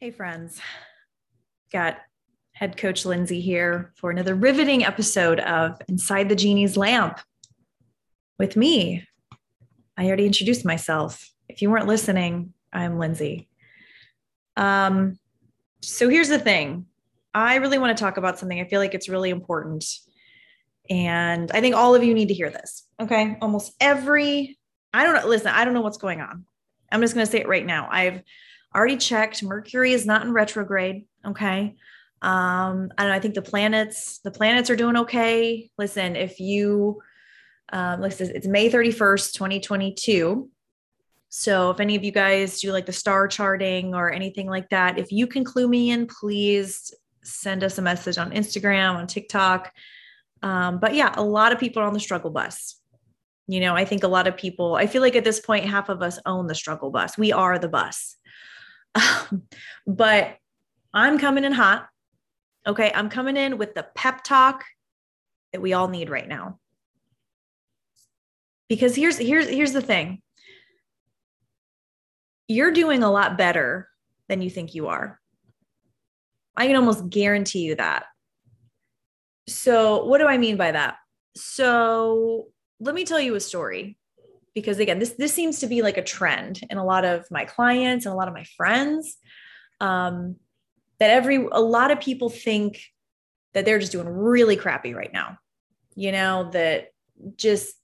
Hey, 0.00 0.12
friends. 0.12 0.60
Got 1.72 1.98
head 2.52 2.76
coach 2.76 3.04
Lindsay 3.04 3.40
here 3.40 3.92
for 3.96 4.12
another 4.12 4.36
riveting 4.36 4.84
episode 4.84 5.40
of 5.40 5.82
Inside 5.88 6.28
the 6.28 6.36
Genie's 6.36 6.76
Lamp 6.76 7.18
with 8.38 8.56
me. 8.56 9.04
I 9.96 10.06
already 10.06 10.24
introduced 10.24 10.64
myself. 10.64 11.28
If 11.48 11.62
you 11.62 11.70
weren't 11.70 11.88
listening, 11.88 12.54
I'm 12.72 13.00
Lindsay. 13.00 13.48
Um, 14.56 15.18
so 15.82 16.08
here's 16.08 16.28
the 16.28 16.38
thing 16.38 16.86
I 17.34 17.56
really 17.56 17.78
want 17.78 17.98
to 17.98 18.00
talk 18.00 18.18
about 18.18 18.38
something. 18.38 18.60
I 18.60 18.68
feel 18.68 18.78
like 18.78 18.94
it's 18.94 19.08
really 19.08 19.30
important. 19.30 19.84
And 20.88 21.50
I 21.50 21.60
think 21.60 21.74
all 21.74 21.96
of 21.96 22.04
you 22.04 22.14
need 22.14 22.28
to 22.28 22.34
hear 22.34 22.50
this. 22.50 22.86
Okay. 23.00 23.36
Almost 23.42 23.74
every, 23.80 24.60
I 24.94 25.02
don't 25.02 25.16
know, 25.16 25.26
listen, 25.26 25.48
I 25.48 25.64
don't 25.64 25.74
know 25.74 25.80
what's 25.80 25.98
going 25.98 26.20
on. 26.20 26.44
I'm 26.92 27.00
just 27.00 27.14
going 27.14 27.26
to 27.26 27.32
say 27.32 27.40
it 27.40 27.48
right 27.48 27.66
now. 27.66 27.88
I've 27.90 28.22
already 28.74 28.96
checked. 28.96 29.42
Mercury 29.42 29.92
is 29.92 30.06
not 30.06 30.22
in 30.22 30.32
retrograde. 30.32 31.06
Okay. 31.26 31.76
Um, 32.20 32.90
I 32.98 33.02
don't 33.02 33.08
know. 33.10 33.14
I 33.14 33.20
think 33.20 33.34
the 33.34 33.42
planets, 33.42 34.18
the 34.24 34.30
planets 34.30 34.70
are 34.70 34.76
doing 34.76 34.96
okay. 34.96 35.70
Listen, 35.78 36.16
if 36.16 36.40
you, 36.40 37.00
um, 37.72 38.00
like 38.00 38.18
it's 38.20 38.46
May 38.46 38.70
31st, 38.70 39.34
2022. 39.34 40.50
So 41.30 41.70
if 41.70 41.80
any 41.80 41.94
of 41.94 42.04
you 42.04 42.10
guys 42.10 42.60
do 42.60 42.72
like 42.72 42.86
the 42.86 42.92
star 42.92 43.28
charting 43.28 43.94
or 43.94 44.10
anything 44.10 44.48
like 44.48 44.70
that, 44.70 44.98
if 44.98 45.12
you 45.12 45.26
can 45.26 45.44
clue 45.44 45.68
me 45.68 45.90
in, 45.90 46.06
please 46.06 46.92
send 47.22 47.62
us 47.62 47.78
a 47.78 47.82
message 47.82 48.18
on 48.18 48.32
Instagram, 48.32 48.94
on 48.94 49.06
TikTok. 49.06 49.72
Um, 50.42 50.78
but 50.78 50.94
yeah, 50.94 51.12
a 51.16 51.22
lot 51.22 51.52
of 51.52 51.58
people 51.58 51.82
are 51.82 51.86
on 51.86 51.92
the 51.92 52.00
struggle 52.00 52.30
bus. 52.30 52.76
You 53.46 53.60
know, 53.60 53.74
I 53.74 53.84
think 53.84 54.02
a 54.02 54.08
lot 54.08 54.26
of 54.26 54.36
people, 54.36 54.74
I 54.74 54.86
feel 54.86 55.02
like 55.02 55.16
at 55.16 55.24
this 55.24 55.40
point, 55.40 55.64
half 55.64 55.88
of 55.88 56.02
us 56.02 56.18
own 56.26 56.46
the 56.46 56.54
struggle 56.54 56.90
bus. 56.90 57.16
We 57.16 57.32
are 57.32 57.58
the 57.58 57.68
bus. 57.68 58.16
But 59.86 60.36
I'm 60.92 61.18
coming 61.18 61.44
in 61.44 61.52
hot. 61.52 61.88
Okay. 62.66 62.92
I'm 62.94 63.08
coming 63.08 63.36
in 63.36 63.58
with 63.58 63.74
the 63.74 63.86
pep 63.94 64.24
talk 64.24 64.64
that 65.52 65.60
we 65.60 65.72
all 65.72 65.88
need 65.88 66.10
right 66.10 66.28
now. 66.28 66.58
Because 68.68 68.94
here's 68.94 69.16
here's 69.16 69.48
here's 69.48 69.72
the 69.72 69.82
thing. 69.82 70.22
You're 72.48 72.72
doing 72.72 73.02
a 73.02 73.10
lot 73.10 73.38
better 73.38 73.88
than 74.28 74.42
you 74.42 74.50
think 74.50 74.74
you 74.74 74.88
are. 74.88 75.20
I 76.56 76.66
can 76.66 76.76
almost 76.76 77.08
guarantee 77.08 77.60
you 77.60 77.74
that. 77.76 78.04
So, 79.48 80.04
what 80.04 80.18
do 80.18 80.26
I 80.26 80.38
mean 80.38 80.56
by 80.56 80.72
that? 80.72 80.96
So, 81.36 82.48
let 82.80 82.94
me 82.94 83.04
tell 83.04 83.20
you 83.20 83.34
a 83.34 83.40
story 83.40 83.97
because 84.58 84.78
again 84.78 84.98
this 84.98 85.10
this 85.12 85.32
seems 85.32 85.60
to 85.60 85.66
be 85.66 85.82
like 85.82 85.96
a 85.96 86.02
trend 86.02 86.60
in 86.70 86.78
a 86.78 86.84
lot 86.84 87.04
of 87.04 87.24
my 87.30 87.44
clients 87.44 88.04
and 88.04 88.12
a 88.12 88.16
lot 88.16 88.28
of 88.28 88.34
my 88.34 88.44
friends 88.56 89.16
um, 89.80 90.36
that 90.98 91.10
every 91.10 91.36
a 91.36 91.60
lot 91.60 91.90
of 91.90 92.00
people 92.00 92.28
think 92.28 92.82
that 93.54 93.64
they're 93.64 93.78
just 93.78 93.92
doing 93.92 94.08
really 94.08 94.56
crappy 94.56 94.94
right 94.94 95.12
now 95.12 95.38
you 95.94 96.12
know 96.12 96.50
that 96.52 96.88
just 97.36 97.74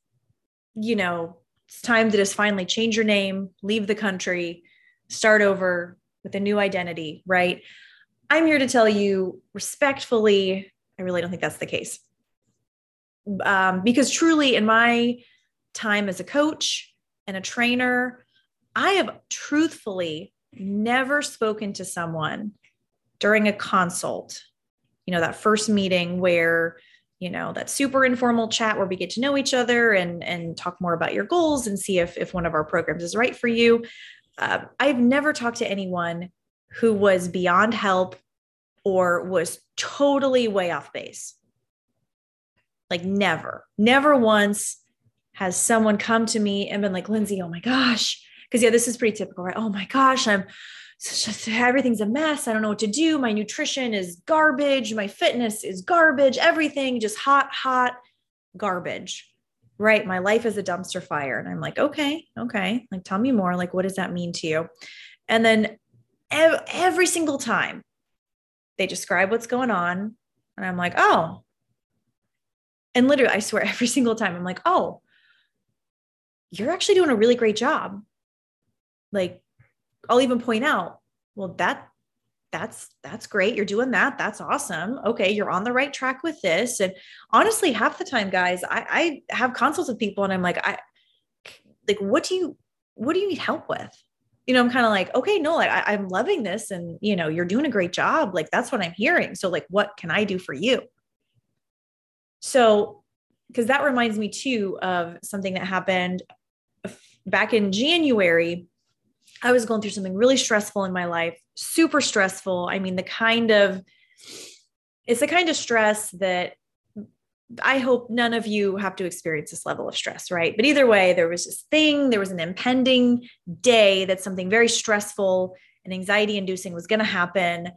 you 0.74 0.96
know 0.96 1.36
it's 1.66 1.80
time 1.80 2.10
to 2.10 2.16
just 2.16 2.34
finally 2.34 2.64
change 2.64 2.96
your 2.96 3.04
name 3.04 3.50
leave 3.62 3.86
the 3.86 3.94
country 3.94 4.64
start 5.08 5.42
over 5.42 5.96
with 6.22 6.34
a 6.34 6.40
new 6.40 6.58
identity 6.58 7.22
right? 7.26 7.62
I'm 8.30 8.46
here 8.46 8.58
to 8.58 8.66
tell 8.66 8.88
you 8.88 9.42
respectfully 9.52 10.72
i 10.98 11.02
really 11.02 11.20
don't 11.20 11.30
think 11.30 11.42
that's 11.42 11.58
the 11.58 11.66
case. 11.66 11.98
Um, 13.42 13.82
because 13.82 14.10
truly 14.10 14.54
in 14.54 14.66
my 14.66 15.18
time 15.74 16.08
as 16.08 16.20
a 16.20 16.24
coach 16.24 16.94
and 17.26 17.36
a 17.36 17.40
trainer, 17.40 18.24
I 18.74 18.92
have 18.92 19.18
truthfully 19.28 20.32
never 20.52 21.22
spoken 21.22 21.72
to 21.74 21.84
someone 21.84 22.52
during 23.18 23.48
a 23.48 23.52
consult, 23.52 24.42
you 25.06 25.12
know, 25.12 25.20
that 25.20 25.36
first 25.36 25.68
meeting 25.68 26.20
where, 26.20 26.78
you 27.18 27.30
know, 27.30 27.52
that 27.52 27.70
super 27.70 28.04
informal 28.04 28.48
chat 28.48 28.76
where 28.76 28.86
we 28.86 28.96
get 28.96 29.10
to 29.10 29.20
know 29.20 29.36
each 29.36 29.54
other 29.54 29.92
and 29.92 30.22
and 30.24 30.56
talk 30.56 30.80
more 30.80 30.94
about 30.94 31.14
your 31.14 31.24
goals 31.24 31.66
and 31.66 31.78
see 31.78 31.98
if 31.98 32.16
if 32.18 32.34
one 32.34 32.46
of 32.46 32.54
our 32.54 32.64
programs 32.64 33.02
is 33.02 33.16
right 33.16 33.36
for 33.36 33.48
you. 33.48 33.84
Uh, 34.38 34.60
I've 34.80 34.98
never 34.98 35.32
talked 35.32 35.58
to 35.58 35.70
anyone 35.70 36.30
who 36.72 36.92
was 36.92 37.28
beyond 37.28 37.72
help 37.72 38.16
or 38.84 39.24
was 39.24 39.60
totally 39.76 40.48
way 40.48 40.70
off 40.70 40.92
base. 40.92 41.34
Like 42.90 43.04
never, 43.04 43.64
never 43.78 44.16
once 44.16 44.76
has 45.34 45.56
someone 45.56 45.98
come 45.98 46.26
to 46.26 46.40
me 46.40 46.68
and 46.68 46.82
been 46.82 46.92
like, 46.92 47.08
Lindsay, 47.08 47.40
oh 47.42 47.48
my 47.48 47.60
gosh. 47.60 48.22
Because, 48.44 48.62
yeah, 48.62 48.70
this 48.70 48.88
is 48.88 48.96
pretty 48.96 49.16
typical, 49.16 49.44
right? 49.44 49.56
Oh 49.56 49.68
my 49.68 49.84
gosh, 49.86 50.26
I'm 50.26 50.44
just 51.02 51.48
everything's 51.48 52.00
a 52.00 52.06
mess. 52.06 52.48
I 52.48 52.52
don't 52.52 52.62
know 52.62 52.68
what 52.68 52.78
to 52.80 52.86
do. 52.86 53.18
My 53.18 53.32
nutrition 53.32 53.94
is 53.94 54.22
garbage. 54.26 54.94
My 54.94 55.08
fitness 55.08 55.64
is 55.64 55.82
garbage. 55.82 56.38
Everything 56.38 57.00
just 57.00 57.18
hot, 57.18 57.52
hot 57.52 57.94
garbage. 58.56 59.30
Right. 59.76 60.06
My 60.06 60.20
life 60.20 60.46
is 60.46 60.56
a 60.56 60.62
dumpster 60.62 61.02
fire. 61.02 61.38
And 61.38 61.48
I'm 61.48 61.60
like, 61.60 61.78
okay, 61.78 62.26
okay. 62.38 62.86
Like, 62.92 63.02
tell 63.02 63.18
me 63.18 63.32
more. 63.32 63.56
Like, 63.56 63.74
what 63.74 63.82
does 63.82 63.96
that 63.96 64.12
mean 64.12 64.32
to 64.34 64.46
you? 64.46 64.68
And 65.28 65.44
then 65.44 65.78
ev- 66.30 66.62
every 66.68 67.06
single 67.06 67.38
time 67.38 67.82
they 68.78 68.86
describe 68.86 69.30
what's 69.30 69.48
going 69.48 69.70
on. 69.70 70.16
And 70.56 70.66
I'm 70.66 70.76
like, 70.76 70.94
oh. 70.96 71.42
And 72.94 73.08
literally, 73.08 73.34
I 73.34 73.40
swear, 73.40 73.62
every 73.66 73.88
single 73.88 74.14
time 74.14 74.36
I'm 74.36 74.44
like, 74.44 74.60
oh, 74.64 75.00
you're 76.58 76.70
actually 76.70 76.96
doing 76.96 77.10
a 77.10 77.16
really 77.16 77.34
great 77.34 77.56
job. 77.56 78.02
Like, 79.12 79.42
I'll 80.08 80.20
even 80.20 80.40
point 80.40 80.64
out, 80.64 81.00
well, 81.34 81.54
that 81.58 81.88
that's 82.52 82.90
that's 83.02 83.26
great. 83.26 83.56
You're 83.56 83.64
doing 83.64 83.90
that. 83.90 84.16
That's 84.16 84.40
awesome. 84.40 85.00
Okay, 85.04 85.32
you're 85.32 85.50
on 85.50 85.64
the 85.64 85.72
right 85.72 85.92
track 85.92 86.22
with 86.22 86.40
this. 86.40 86.78
And 86.78 86.94
honestly, 87.32 87.72
half 87.72 87.98
the 87.98 88.04
time, 88.04 88.30
guys, 88.30 88.62
I, 88.62 89.22
I 89.28 89.34
have 89.34 89.54
consults 89.54 89.88
with 89.88 89.98
people 89.98 90.22
and 90.22 90.32
I'm 90.32 90.42
like, 90.42 90.64
I 90.64 90.78
like, 91.88 91.98
what 91.98 92.22
do 92.24 92.36
you 92.36 92.56
what 92.94 93.14
do 93.14 93.18
you 93.18 93.28
need 93.28 93.38
help 93.38 93.68
with? 93.68 93.90
You 94.46 94.54
know, 94.54 94.60
I'm 94.60 94.70
kind 94.70 94.86
of 94.86 94.92
like, 94.92 95.12
okay, 95.16 95.38
no, 95.38 95.56
like 95.56 95.70
I, 95.70 95.94
I'm 95.94 96.08
loving 96.08 96.44
this, 96.44 96.70
and 96.70 96.98
you 97.00 97.16
know, 97.16 97.28
you're 97.28 97.44
doing 97.44 97.66
a 97.66 97.70
great 97.70 97.92
job. 97.92 98.34
Like 98.34 98.50
that's 98.50 98.70
what 98.70 98.84
I'm 98.84 98.92
hearing. 98.92 99.34
So, 99.34 99.48
like, 99.48 99.66
what 99.68 99.96
can 99.96 100.12
I 100.12 100.22
do 100.22 100.38
for 100.38 100.52
you? 100.52 100.82
So, 102.38 103.02
because 103.48 103.66
that 103.66 103.82
reminds 103.82 104.16
me 104.16 104.28
too 104.28 104.78
of 104.80 105.16
something 105.24 105.54
that 105.54 105.66
happened 105.66 106.22
back 107.26 107.52
in 107.52 107.72
January, 107.72 108.66
I 109.42 109.52
was 109.52 109.66
going 109.66 109.80
through 109.80 109.90
something 109.90 110.14
really 110.14 110.36
stressful 110.36 110.84
in 110.84 110.92
my 110.92 111.04
life, 111.06 111.38
super 111.54 112.00
stressful. 112.00 112.68
I 112.70 112.78
mean, 112.78 112.96
the 112.96 113.02
kind 113.02 113.50
of, 113.50 113.82
it's 115.06 115.20
the 115.20 115.26
kind 115.26 115.48
of 115.48 115.56
stress 115.56 116.10
that 116.12 116.54
I 117.62 117.78
hope 117.78 118.10
none 118.10 118.32
of 118.32 118.46
you 118.46 118.76
have 118.76 118.96
to 118.96 119.04
experience 119.04 119.50
this 119.50 119.66
level 119.66 119.88
of 119.88 119.96
stress, 119.96 120.30
right? 120.30 120.56
But 120.56 120.64
either 120.64 120.86
way, 120.86 121.12
there 121.12 121.28
was 121.28 121.44
this 121.44 121.64
thing, 121.70 122.10
there 122.10 122.20
was 122.20 122.30
an 122.30 122.40
impending 122.40 123.28
day 123.60 124.06
that 124.06 124.20
something 124.20 124.48
very 124.48 124.68
stressful 124.68 125.54
and 125.84 125.92
anxiety 125.92 126.38
inducing 126.38 126.72
was 126.72 126.86
going 126.86 127.00
to 127.00 127.04
happen. 127.04 127.72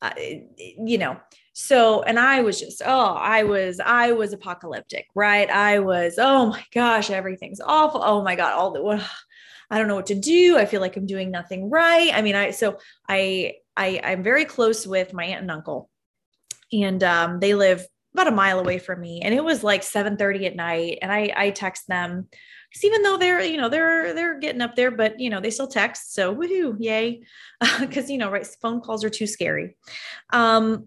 Uh, 0.00 0.10
you 0.58 0.98
know, 0.98 1.16
so 1.52 2.02
and 2.02 2.18
i 2.18 2.40
was 2.40 2.58
just 2.58 2.80
oh 2.84 3.14
i 3.14 3.42
was 3.42 3.80
i 3.84 4.12
was 4.12 4.32
apocalyptic 4.32 5.06
right? 5.14 5.50
I 5.50 5.78
was 5.80 6.14
oh 6.18 6.46
my 6.46 6.64
gosh 6.72 7.10
everything's 7.10 7.60
awful. 7.60 8.02
Oh 8.02 8.22
my 8.22 8.36
god 8.36 8.52
all 8.52 8.70
the 8.70 9.04
i 9.70 9.78
don't 9.78 9.88
know 9.88 9.94
what 9.94 10.06
to 10.06 10.14
do. 10.14 10.58
I 10.58 10.66
feel 10.66 10.80
like 10.80 10.96
i'm 10.96 11.06
doing 11.06 11.30
nothing 11.30 11.70
right. 11.70 12.10
I 12.12 12.22
mean 12.22 12.34
i 12.34 12.50
so 12.50 12.78
i 13.08 13.54
i 13.76 14.00
i'm 14.02 14.22
very 14.22 14.44
close 14.44 14.86
with 14.86 15.12
my 15.12 15.24
aunt 15.24 15.42
and 15.42 15.50
uncle. 15.50 15.90
And 16.72 17.02
um, 17.04 17.40
they 17.40 17.54
live 17.54 17.86
about 18.14 18.28
a 18.28 18.30
mile 18.30 18.58
away 18.58 18.78
from 18.78 19.00
me. 19.00 19.20
And 19.22 19.34
it 19.34 19.44
was 19.44 19.62
like 19.62 19.82
7 19.82 20.16
30 20.16 20.46
at 20.46 20.56
night. 20.56 20.98
And 21.02 21.12
i 21.12 21.32
i 21.36 21.50
text 21.50 21.86
them 21.88 22.28
because 22.70 22.84
even 22.84 23.02
though 23.02 23.18
they're 23.18 23.42
you 23.42 23.58
know 23.58 23.68
they're 23.68 24.14
they're 24.14 24.38
getting 24.38 24.62
up 24.62 24.74
there 24.76 24.90
but 24.90 25.20
you 25.20 25.28
know 25.28 25.40
they 25.40 25.50
still 25.50 25.68
text. 25.68 26.14
So 26.14 26.34
woohoo 26.34 26.76
yay. 26.78 27.22
Because 27.80 28.10
you 28.10 28.18
know 28.18 28.30
right 28.30 28.46
phone 28.60 28.80
calls 28.80 29.04
are 29.04 29.10
too 29.10 29.26
scary. 29.26 29.76
Um 30.30 30.86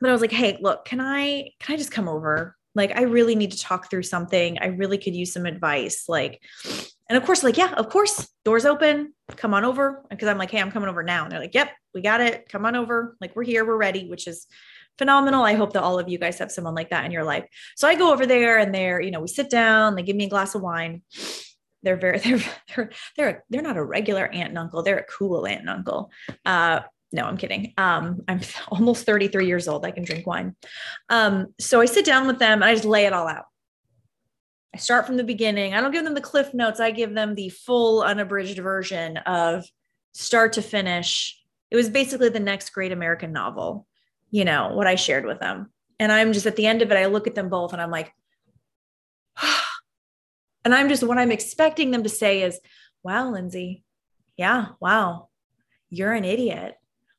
but 0.00 0.10
I 0.10 0.12
was 0.12 0.20
like, 0.20 0.32
hey, 0.32 0.58
look, 0.60 0.84
can 0.84 1.00
I 1.00 1.52
can 1.60 1.74
I 1.74 1.76
just 1.76 1.92
come 1.92 2.08
over? 2.08 2.56
Like, 2.74 2.96
I 2.96 3.02
really 3.02 3.34
need 3.34 3.52
to 3.52 3.58
talk 3.58 3.90
through 3.90 4.04
something. 4.04 4.58
I 4.60 4.66
really 4.66 4.98
could 4.98 5.14
use 5.14 5.32
some 5.32 5.44
advice. 5.44 6.04
Like, 6.08 6.40
and 7.08 7.16
of 7.16 7.24
course, 7.24 7.42
like, 7.42 7.56
yeah, 7.56 7.72
of 7.72 7.88
course, 7.88 8.28
doors 8.44 8.64
open, 8.64 9.12
come 9.36 9.54
on 9.54 9.64
over. 9.64 10.04
Because 10.08 10.28
I'm 10.28 10.38
like, 10.38 10.52
hey, 10.52 10.60
I'm 10.60 10.70
coming 10.70 10.88
over 10.88 11.02
now. 11.02 11.24
And 11.24 11.32
they're 11.32 11.40
like, 11.40 11.54
yep, 11.54 11.72
we 11.94 12.00
got 12.00 12.20
it. 12.20 12.48
Come 12.48 12.64
on 12.64 12.76
over. 12.76 13.16
Like, 13.20 13.34
we're 13.34 13.42
here, 13.42 13.64
we're 13.64 13.76
ready, 13.76 14.08
which 14.08 14.28
is 14.28 14.46
phenomenal. 14.98 15.42
I 15.42 15.54
hope 15.54 15.72
that 15.72 15.82
all 15.82 15.98
of 15.98 16.08
you 16.08 16.18
guys 16.18 16.38
have 16.38 16.52
someone 16.52 16.74
like 16.74 16.90
that 16.90 17.04
in 17.04 17.10
your 17.10 17.24
life. 17.24 17.46
So 17.74 17.88
I 17.88 17.96
go 17.96 18.12
over 18.12 18.26
there 18.26 18.58
and 18.58 18.72
they're, 18.74 19.00
you 19.00 19.10
know, 19.10 19.20
we 19.20 19.28
sit 19.28 19.50
down, 19.50 19.96
they 19.96 20.02
give 20.02 20.14
me 20.14 20.26
a 20.26 20.28
glass 20.28 20.54
of 20.54 20.62
wine. 20.62 21.02
They're 21.82 21.96
very, 21.96 22.18
they're, 22.20 22.42
they're, 22.68 22.90
they're, 23.16 23.44
they're 23.48 23.62
not 23.62 23.78
a 23.78 23.82
regular 23.82 24.26
aunt 24.26 24.50
and 24.50 24.58
uncle. 24.58 24.82
They're 24.82 24.98
a 24.98 25.04
cool 25.04 25.46
aunt 25.46 25.62
and 25.62 25.70
uncle. 25.70 26.10
Uh, 26.44 26.80
no, 27.12 27.24
I'm 27.24 27.36
kidding. 27.36 27.72
Um, 27.76 28.22
I'm 28.28 28.40
almost 28.68 29.06
33 29.06 29.46
years 29.46 29.68
old. 29.68 29.84
I 29.84 29.90
can 29.90 30.04
drink 30.04 30.26
wine. 30.26 30.54
Um, 31.08 31.54
so 31.58 31.80
I 31.80 31.86
sit 31.86 32.04
down 32.04 32.26
with 32.26 32.38
them 32.38 32.62
and 32.62 32.64
I 32.64 32.74
just 32.74 32.84
lay 32.84 33.06
it 33.06 33.12
all 33.12 33.28
out. 33.28 33.46
I 34.74 34.78
start 34.78 35.06
from 35.06 35.16
the 35.16 35.24
beginning. 35.24 35.74
I 35.74 35.80
don't 35.80 35.90
give 35.90 36.04
them 36.04 36.14
the 36.14 36.20
cliff 36.20 36.54
notes. 36.54 36.78
I 36.78 36.92
give 36.92 37.14
them 37.14 37.34
the 37.34 37.48
full 37.48 38.02
unabridged 38.02 38.58
version 38.58 39.16
of 39.18 39.64
start 40.12 40.52
to 40.52 40.62
finish 40.62 41.40
it 41.70 41.76
was 41.76 41.88
basically 41.88 42.28
the 42.28 42.40
next 42.40 42.70
great 42.70 42.92
American 42.92 43.32
novel, 43.32 43.86
you 44.30 44.44
know, 44.44 44.70
what 44.74 44.86
I 44.86 44.96
shared 44.96 45.24
with 45.24 45.40
them. 45.40 45.70
And 45.98 46.10
I'm 46.10 46.32
just 46.32 46.46
at 46.46 46.56
the 46.56 46.66
end 46.66 46.82
of 46.82 46.90
it, 46.90 46.96
I 46.96 47.06
look 47.06 47.26
at 47.26 47.34
them 47.34 47.48
both 47.48 47.72
and 47.72 47.80
I'm 47.80 47.90
like, 47.90 48.12
and 50.64 50.74
I'm 50.74 50.88
just 50.88 51.02
what 51.02 51.18
I'm 51.18 51.30
expecting 51.30 51.90
them 51.90 52.02
to 52.02 52.08
say 52.08 52.42
is, 52.42 52.58
wow, 53.02 53.30
Lindsay, 53.30 53.84
yeah, 54.36 54.68
wow, 54.80 55.28
you're 55.90 56.12
an 56.12 56.24
idiot. 56.24 56.74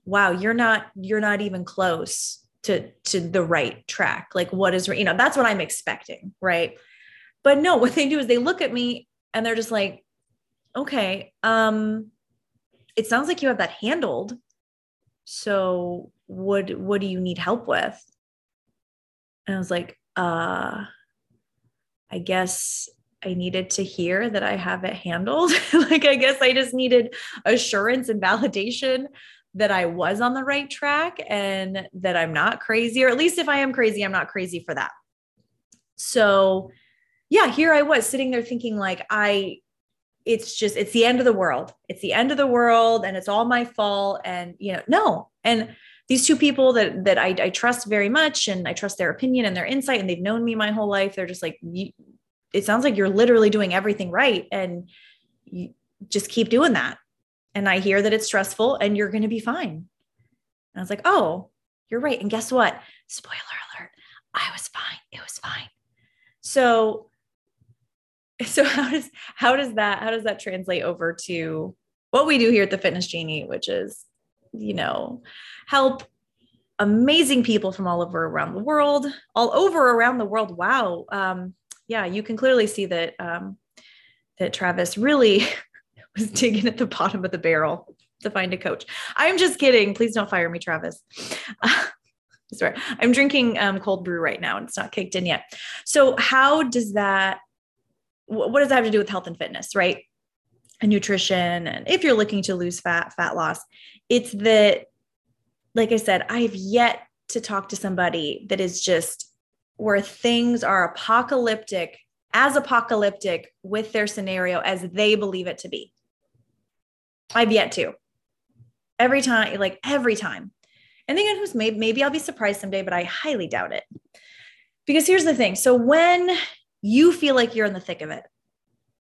Wow, 0.05 0.31
you're 0.31 0.53
not, 0.53 0.87
you're 0.95 1.19
not 1.19 1.41
even 1.41 1.63
close 1.63 2.39
to 2.63 2.91
to 3.05 3.19
the 3.19 3.43
right 3.43 3.87
track. 3.87 4.29
Like 4.33 4.51
what 4.51 4.73
is, 4.73 4.87
you 4.87 5.03
know, 5.03 5.17
that's 5.17 5.37
what 5.37 5.45
I'm 5.45 5.61
expecting, 5.61 6.33
right? 6.41 6.77
But 7.43 7.59
no, 7.59 7.77
what 7.77 7.93
they 7.93 8.09
do 8.09 8.19
is 8.19 8.27
they 8.27 8.37
look 8.37 8.61
at 8.61 8.73
me 8.73 9.07
and 9.33 9.45
they're 9.45 9.55
just 9.55 9.71
like, 9.71 10.03
okay, 10.75 11.33
um, 11.43 12.07
it 12.95 13.07
sounds 13.07 13.27
like 13.27 13.41
you 13.41 13.47
have 13.47 13.59
that 13.59 13.71
handled. 13.81 14.37
So 15.25 16.11
what 16.27 16.77
what 16.77 17.01
do 17.01 17.07
you 17.07 17.19
need 17.19 17.37
help 17.37 17.67
with? 17.67 17.99
And 19.47 19.55
I 19.55 19.57
was 19.57 19.71
like, 19.71 19.97
uh, 20.15 20.85
I 22.11 22.19
guess 22.19 22.89
I 23.23 23.33
needed 23.33 23.71
to 23.71 23.83
hear 23.83 24.29
that 24.29 24.43
I 24.43 24.55
have 24.55 24.83
it 24.83 24.93
handled. 24.93 25.51
like, 25.73 26.05
I 26.05 26.15
guess 26.15 26.41
I 26.41 26.53
just 26.53 26.73
needed 26.73 27.15
assurance 27.45 28.09
and 28.09 28.21
validation 28.21 29.05
that 29.55 29.71
I 29.71 29.85
was 29.85 30.21
on 30.21 30.33
the 30.33 30.43
right 30.43 30.69
track 30.69 31.19
and 31.27 31.87
that 31.93 32.15
I'm 32.15 32.33
not 32.33 32.61
crazy, 32.61 33.03
or 33.03 33.09
at 33.09 33.17
least 33.17 33.37
if 33.37 33.49
I 33.49 33.57
am 33.59 33.73
crazy, 33.73 34.03
I'm 34.03 34.11
not 34.11 34.29
crazy 34.29 34.63
for 34.65 34.73
that. 34.75 34.91
So, 35.95 36.71
yeah, 37.29 37.47
here 37.47 37.73
I 37.73 37.81
was 37.81 38.05
sitting 38.05 38.31
there 38.31 38.41
thinking, 38.41 38.77
like, 38.77 39.05
I, 39.09 39.57
it's 40.25 40.55
just, 40.55 40.77
it's 40.77 40.91
the 40.91 41.05
end 41.05 41.19
of 41.19 41.25
the 41.25 41.33
world. 41.33 41.73
It's 41.89 42.01
the 42.01 42.13
end 42.13 42.31
of 42.31 42.37
the 42.37 42.47
world 42.47 43.05
and 43.05 43.17
it's 43.17 43.27
all 43.27 43.45
my 43.45 43.65
fault. 43.65 44.21
And, 44.23 44.55
you 44.59 44.73
know, 44.73 44.81
no. 44.87 45.29
And, 45.43 45.75
these 46.11 46.27
two 46.27 46.35
people 46.35 46.73
that 46.73 47.05
that 47.05 47.17
I, 47.17 47.27
I, 47.39 47.49
trust 47.51 47.87
very 47.87 48.09
much 48.09 48.49
and 48.49 48.67
I 48.67 48.73
trust 48.73 48.97
their 48.97 49.11
opinion 49.11 49.45
and 49.45 49.55
their 49.55 49.65
insight 49.65 50.01
and 50.01 50.09
they've 50.09 50.21
known 50.21 50.43
me 50.43 50.55
my 50.55 50.71
whole 50.71 50.89
life. 50.89 51.15
They're 51.15 51.25
just 51.25 51.41
like, 51.41 51.57
it 52.53 52.65
sounds 52.65 52.83
like 52.83 52.97
you're 52.97 53.07
literally 53.07 53.49
doing 53.49 53.73
everything 53.73 54.11
right 54.11 54.45
and 54.51 54.89
you 55.45 55.73
just 56.09 56.27
keep 56.27 56.49
doing 56.49 56.73
that. 56.73 56.97
And 57.53 57.67
I 57.67 57.79
hear 57.79 58.01
that 58.01 58.13
it's 58.13 58.25
stressful 58.25 58.75
and 58.75 58.95
you're 58.95 59.09
going 59.09 59.23
to 59.23 59.27
be 59.27 59.39
fine. 59.39 59.69
And 59.69 60.77
I 60.77 60.79
was 60.79 60.89
like, 60.89 61.01
oh, 61.05 61.49
you're 61.89 61.99
right. 61.99 62.19
And 62.19 62.29
guess 62.29 62.51
what? 62.51 62.79
Spoiler 63.07 63.35
alert, 63.77 63.91
I 64.33 64.49
was 64.53 64.67
fine. 64.69 64.99
It 65.11 65.21
was 65.21 65.37
fine. 65.39 65.69
So 66.41 67.07
so 68.45 68.63
how 68.63 68.89
does 68.89 69.09
how 69.35 69.55
does 69.55 69.73
that 69.75 69.99
how 69.99 70.09
does 70.09 70.23
that 70.23 70.39
translate 70.39 70.81
over 70.81 71.13
to 71.13 71.75
what 72.09 72.25
we 72.25 72.39
do 72.39 72.49
here 72.49 72.63
at 72.63 72.71
the 72.71 72.77
fitness 72.77 73.05
genie 73.05 73.43
which 73.43 73.69
is 73.69 74.03
you 74.51 74.73
know 74.73 75.21
help 75.67 76.03
amazing 76.81 77.43
people 77.43 77.71
from 77.71 77.87
all 77.87 78.01
over 78.01 78.25
around 78.25 78.53
the 78.53 78.59
world, 78.59 79.05
all 79.35 79.53
over 79.53 79.91
around 79.91 80.17
the 80.17 80.25
world. 80.25 80.57
Wow. 80.57 81.05
Um, 81.11 81.53
yeah, 81.87 82.05
you 82.05 82.23
can 82.23 82.35
clearly 82.35 82.65
see 82.65 82.87
that 82.87 83.13
um, 83.19 83.57
that 84.39 84.51
Travis 84.51 84.97
really 84.97 85.43
was 86.17 86.31
digging 86.31 86.67
at 86.67 86.77
the 86.77 86.85
bottom 86.85 87.23
of 87.25 87.31
the 87.31 87.37
barrel 87.37 87.95
to 88.21 88.29
find 88.29 88.53
a 88.53 88.57
coach. 88.57 88.85
I'm 89.15 89.37
just 89.37 89.59
kidding. 89.59 89.93
Please 89.93 90.13
don't 90.13 90.29
fire 90.29 90.49
me, 90.49 90.59
Travis. 90.59 91.01
Uh, 91.61 91.85
sorry, 92.53 92.75
I'm 92.99 93.11
drinking 93.11 93.57
um, 93.57 93.79
cold 93.79 94.05
brew 94.05 94.19
right 94.19 94.39
now 94.39 94.57
and 94.57 94.67
it's 94.67 94.77
not 94.77 94.91
kicked 94.91 95.15
in 95.15 95.25
yet. 95.25 95.43
So, 95.85 96.15
how 96.17 96.63
does 96.63 96.93
that? 96.93 97.39
What 98.27 98.59
does 98.59 98.69
that 98.69 98.75
have 98.75 98.85
to 98.85 98.91
do 98.91 98.99
with 98.99 99.09
health 99.09 99.27
and 99.27 99.37
fitness, 99.37 99.75
right? 99.75 100.03
And 100.79 100.89
nutrition, 100.89 101.67
and 101.67 101.87
if 101.89 102.03
you're 102.03 102.15
looking 102.15 102.41
to 102.43 102.55
lose 102.55 102.79
fat, 102.79 103.13
fat 103.13 103.35
loss, 103.35 103.59
it's 104.09 104.31
that 104.31 104.85
like 105.75 105.91
I 105.91 105.97
said, 105.97 106.25
I 106.29 106.41
have 106.41 106.55
yet 106.55 107.01
to 107.29 107.41
talk 107.41 107.69
to 107.69 107.75
somebody 107.75 108.45
that 108.49 108.59
is 108.59 108.81
just 108.81 109.31
where 109.77 110.01
things 110.01 110.63
are 110.63 110.91
apocalyptic, 110.91 111.97
as 112.33 112.55
apocalyptic 112.55 113.53
with 113.63 113.91
their 113.91 114.07
scenario 114.07 114.59
as 114.59 114.81
they 114.81 115.15
believe 115.15 115.47
it 115.47 115.59
to 115.59 115.69
be. 115.69 115.93
I've 117.33 117.51
yet 117.51 117.71
to. 117.73 117.93
Every 118.99 119.21
time, 119.21 119.59
like 119.59 119.79
every 119.83 120.15
time. 120.15 120.51
And 121.07 121.17
then 121.17 121.37
who's 121.37 121.55
maybe, 121.55 121.77
maybe 121.77 122.03
I'll 122.03 122.09
be 122.09 122.19
surprised 122.19 122.61
someday, 122.61 122.83
but 122.83 122.93
I 122.93 123.03
highly 123.03 123.47
doubt 123.47 123.73
it. 123.73 123.83
Because 124.85 125.07
here's 125.07 125.25
the 125.25 125.35
thing. 125.35 125.55
So 125.55 125.75
when 125.75 126.29
you 126.81 127.11
feel 127.11 127.35
like 127.35 127.55
you're 127.55 127.65
in 127.65 127.73
the 127.73 127.79
thick 127.79 128.01
of 128.01 128.09
it, 128.09 128.23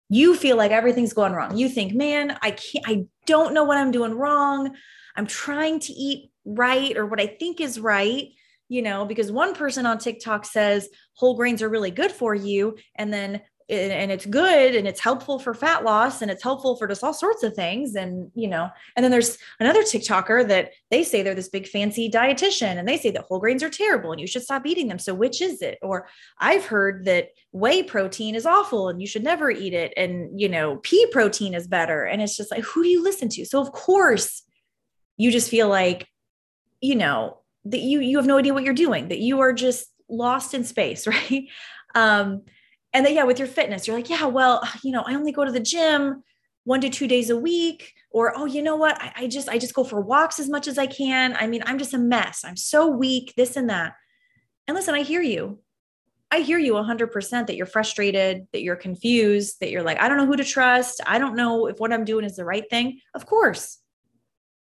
you 0.09 0.37
feel 0.37 0.57
like 0.57 0.71
everything's 0.71 1.13
going 1.13 1.33
wrong. 1.33 1.57
You 1.57 1.69
think, 1.69 1.95
man, 1.95 2.39
I 2.43 2.53
can't, 2.53 2.85
I 2.87 3.07
don't 3.27 3.55
know 3.55 3.65
what 3.65 3.79
I'm 3.79 3.91
doing 3.91 4.15
wrong. 4.15 4.75
I'm 5.17 5.27
trying 5.27 5.81
to 5.81 5.93
eat 5.93 6.31
right 6.45 6.97
or 6.97 7.07
what 7.07 7.21
I 7.21 7.27
think 7.27 7.61
is 7.61 7.81
right, 7.81 8.29
you 8.69 8.83
know, 8.83 9.05
because 9.05 9.33
one 9.33 9.55
person 9.55 9.87
on 9.87 9.99
TikTok 9.99 10.45
says 10.45 10.89
whole 11.15 11.35
grains 11.37 11.63
are 11.63 11.69
really 11.69 11.91
good 11.91 12.13
for 12.13 12.35
you. 12.35 12.77
And 12.95 13.13
then 13.13 13.43
and 13.69 14.13
it's 14.13 14.27
good 14.27 14.77
and 14.77 14.87
it's 14.87 15.01
helpful 15.01 15.41
for 15.41 15.53
fat 15.53 15.83
loss 15.83 16.23
and 16.23 16.31
it's 16.31 16.43
helpful 16.43 16.77
for 16.77 16.87
just 16.87 17.03
all 17.03 17.13
sorts 17.13 17.43
of 17.43 17.53
things 17.53 17.97
and 17.97 18.31
you 18.35 18.47
know 18.47 18.69
and 18.95 19.03
then 19.03 19.11
there's 19.11 19.39
another 19.59 19.83
tiktoker 19.83 20.47
that 20.47 20.71
they 20.93 21.03
say 21.03 21.21
they're 21.21 21.35
this 21.35 21.49
big 21.49 21.67
fancy 21.67 22.09
dietitian 22.09 22.79
and 22.79 22.87
they 22.87 22.97
say 22.97 23.11
that 23.11 23.25
whole 23.25 23.41
grains 23.41 23.65
are 23.65 23.69
terrible 23.69 24.13
and 24.13 24.21
you 24.21 24.27
should 24.27 24.43
stop 24.43 24.65
eating 24.67 24.87
them 24.87 25.01
so 25.01 25.13
which 25.13 25.43
is 25.43 25.63
it? 25.63 25.79
Or 25.83 26.07
i've 26.39 26.65
heard 26.67 27.07
that 27.07 27.31
whey 27.51 27.83
protein 27.83 28.37
is 28.37 28.47
awful 28.47 28.89
and 28.89 29.01
you 29.01 29.07
should 29.07 29.25
never 29.25 29.51
eat 29.51 29.75
it 29.75 29.93
and 29.97 30.41
you 30.41 30.49
know 30.49 30.77
pea 30.77 31.07
protein 31.11 31.53
is 31.53 31.67
better 31.67 32.05
and 32.05 32.23
it's 32.23 32.37
just 32.37 32.53
like 32.53 32.63
who 32.63 32.85
do 32.85 32.89
you 32.89 33.03
listen 33.03 33.29
to? 33.31 33.45
So 33.45 33.61
of 33.61 33.73
course 33.73 34.43
you 35.17 35.33
just 35.33 35.51
feel 35.51 35.69
like 35.69 36.07
you 36.81 36.95
know 36.95 37.39
that 37.65 37.81
you 37.81 37.99
you 37.99 38.17
have 38.19 38.27
no 38.27 38.39
idea 38.39 38.55
what 38.55 38.63
you're 38.63 38.75
doing 38.75 39.09
that 39.09 39.19
you 39.19 39.41
are 39.41 39.53
just 39.53 39.89
lost 40.09 40.55
in 40.55 40.63
space 40.63 41.07
right? 41.09 41.49
Um 41.97 42.43
and 42.97 43.05
then 43.05 43.15
yeah 43.15 43.25
with 43.25 43.39
your 43.39 43.47
fitness 43.47 43.87
you're 43.87 43.97
like 43.97 44.09
yeah 44.09 44.25
well 44.25 44.67
you 44.83 44.91
know 44.91 45.03
i 45.07 45.15
only 45.15 45.33
go 45.33 45.45
to 45.45 45.53
the 45.53 45.61
gym 45.61 46.23
one 46.65 46.81
to 46.81 46.89
two 46.89 47.07
days 47.07 47.31
a 47.31 47.37
week 47.37 47.93
or 48.11 48.33
oh 48.37 48.47
you 48.47 48.63
know 48.63 48.77
what 48.77 49.01
I, 49.01 49.13
I 49.17 49.27
just 49.29 49.49
i 49.49 49.59
just 49.59 49.75
go 49.75 49.85
for 49.85 50.01
walks 50.01 50.41
as 50.41 50.49
much 50.49 50.67
as 50.67 50.79
i 50.79 50.87
can 50.87 51.37
i 51.39 51.47
mean 51.47 51.63
i'm 51.67 51.79
just 51.79 51.95
a 51.95 51.99
mess 51.99 52.43
i'm 52.45 52.57
so 52.57 52.89
weak 52.89 53.35
this 53.37 53.57
and 53.57 53.71
that 53.71 53.93
and 54.67 54.75
listen 54.75 54.95
i 54.95 55.03
hear 55.03 55.23
you 55.23 55.61
I 56.29 56.41
hear 56.41 56.59
you 56.59 56.73
100% 56.73 57.47
that 57.47 57.55
you're 57.55 57.67
frustrated, 57.67 58.49
that 58.53 58.63
you're 58.63 58.75
confused, 58.75 59.61
that 59.61 59.71
you're 59.71 59.85
like, 59.85 60.01
I 60.01 60.09
don't 60.09 60.17
know 60.17 60.27
who 60.27 60.37
to 60.37 60.45
trust. 60.45 61.01
I 61.07 61.21
don't 61.21 61.37
know 61.37 61.67
if 61.67 61.79
what 61.79 61.93
I'm 61.93 62.05
doing 62.05 62.25
is 62.25 62.35
the 62.35 62.45
right 62.45 62.69
thing. 62.69 62.99
Of 63.15 63.27
course. 63.27 63.79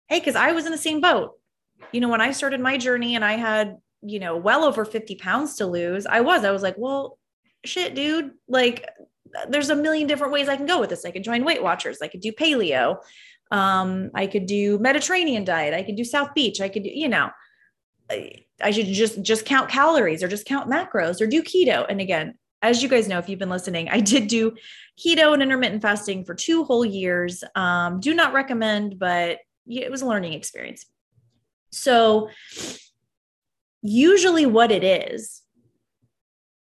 Hey, 0.09 0.19
because 0.19 0.35
I 0.35 0.53
was 0.53 0.67
in 0.67 0.73
the 0.73 0.77
same 0.77 1.01
boat. 1.01 1.39
You 1.93 2.01
know, 2.01 2.09
when 2.09 2.21
I 2.21 2.33
started 2.33 2.61
my 2.61 2.79
journey 2.79 3.15
and 3.15 3.25
I 3.25 3.35
had, 3.35 3.77
you 4.03 4.19
know, 4.19 4.37
well 4.37 4.65
over 4.65 4.85
50 4.85 5.15
pounds 5.15 5.55
to 5.57 5.67
lose, 5.67 6.05
I 6.05 6.21
was, 6.21 6.45
I 6.45 6.51
was 6.51 6.63
like, 6.63 6.75
well, 6.77 7.17
shit, 7.65 7.95
dude, 7.95 8.33
like 8.49 8.89
there's 9.49 9.71
a 9.71 9.77
million 9.77 10.07
different 10.07 10.33
ways 10.33 10.49
I 10.49 10.57
can 10.57 10.67
go 10.67 10.81
with 10.81 10.91
this. 10.91 11.05
I 11.05 11.11
could 11.11 11.25
join 11.25 11.45
Weight 11.45 11.63
Watchers, 11.63 11.99
I 12.03 12.09
could 12.09 12.21
do 12.21 12.33
paleo, 12.33 12.99
um, 13.51 14.11
I 14.15 14.27
could 14.27 14.47
do 14.47 14.79
Mediterranean 14.79 15.45
diet, 15.45 15.75
I 15.75 15.83
could 15.83 15.97
do 15.97 16.05
South 16.05 16.35
Beach, 16.35 16.61
I 16.61 16.69
could 16.69 16.83
do, 16.83 16.91
you 16.93 17.09
know, 17.09 17.31
I 18.11 18.71
should 18.71 18.87
just 18.87 19.23
just 19.23 19.45
count 19.47 19.71
calories 19.71 20.23
or 20.23 20.29
just 20.29 20.47
count 20.47 20.71
macros 20.71 21.21
or 21.21 21.27
do 21.27 21.43
keto. 21.43 21.87
And 21.89 22.01
again, 22.01 22.35
as 22.61 22.83
you 22.83 22.89
guys 22.89 23.09
know, 23.09 23.19
if 23.19 23.29
you've 23.29 23.39
been 23.39 23.51
listening, 23.51 23.89
I 23.89 24.01
did 24.01 24.29
do 24.29 24.53
keto 24.99 25.33
and 25.35 25.43
intermittent 25.43 25.83
fasting 25.83 26.25
for 26.25 26.35
two 26.35 26.65
whole 26.65 26.85
years. 26.85 27.43
Um, 27.55 28.01
do 28.01 28.15
not 28.15 28.33
recommend, 28.33 28.99
but 28.99 29.39
it 29.67 29.91
was 29.91 30.03
a 30.03 30.07
learning 30.07 30.35
experience. 30.35 30.87
So, 31.71 32.29
usually, 33.81 34.47
what 34.47 34.71
it 34.71 34.85
is, 34.85 35.43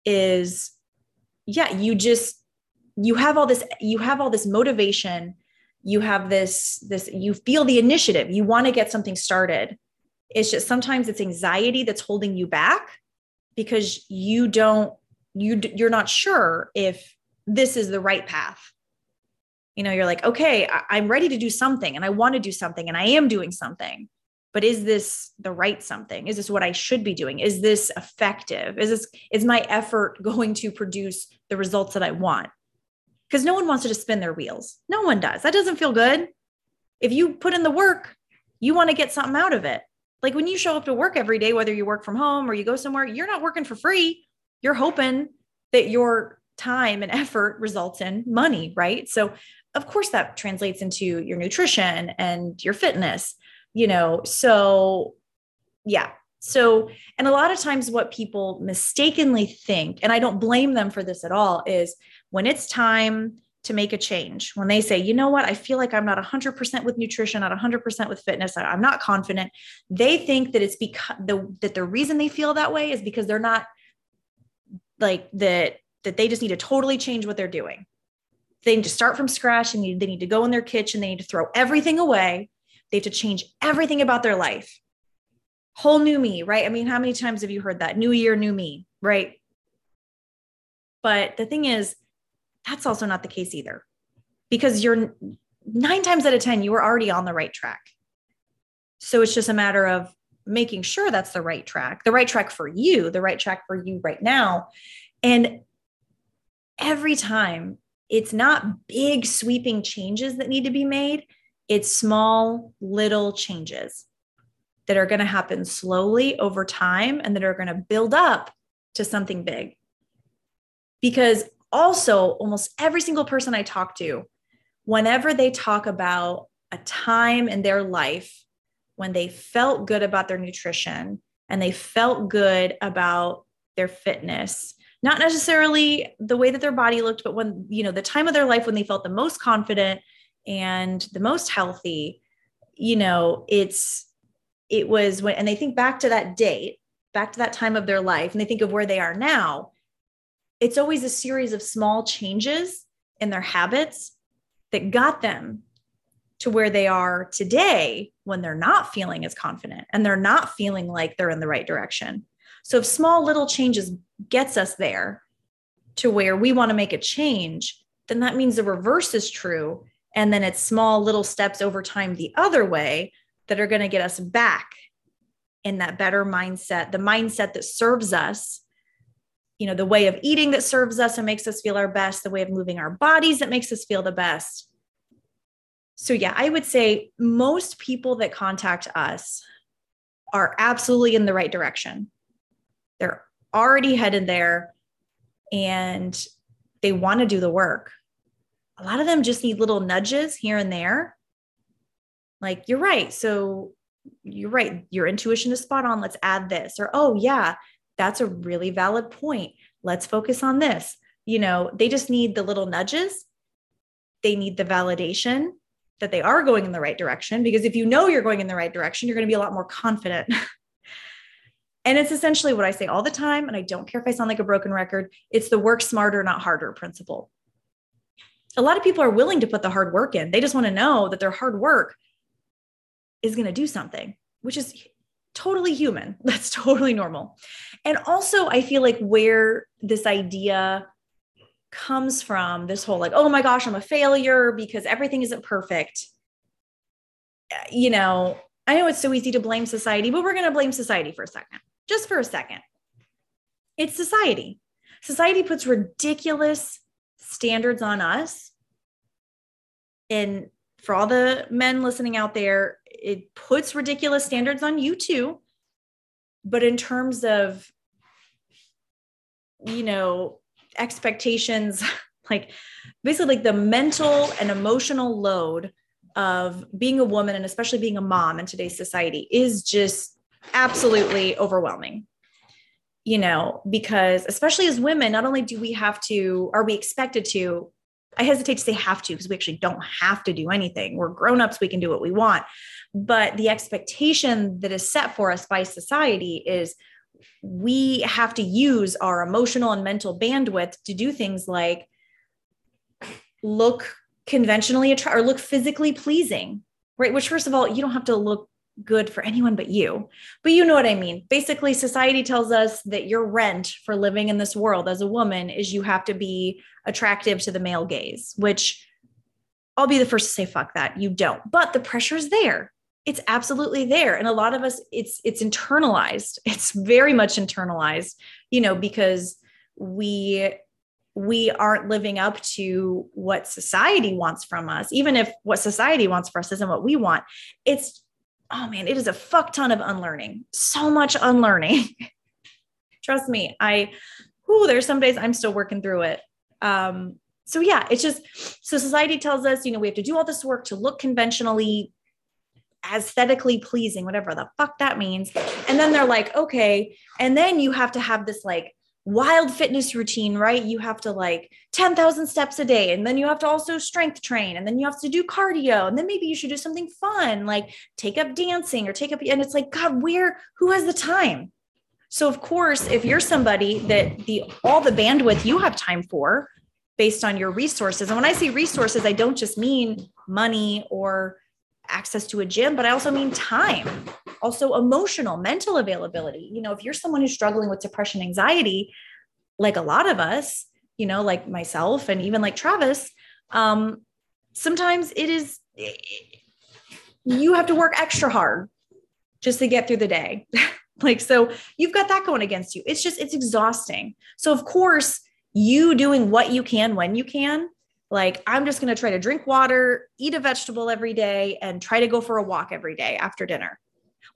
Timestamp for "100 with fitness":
67.57-68.57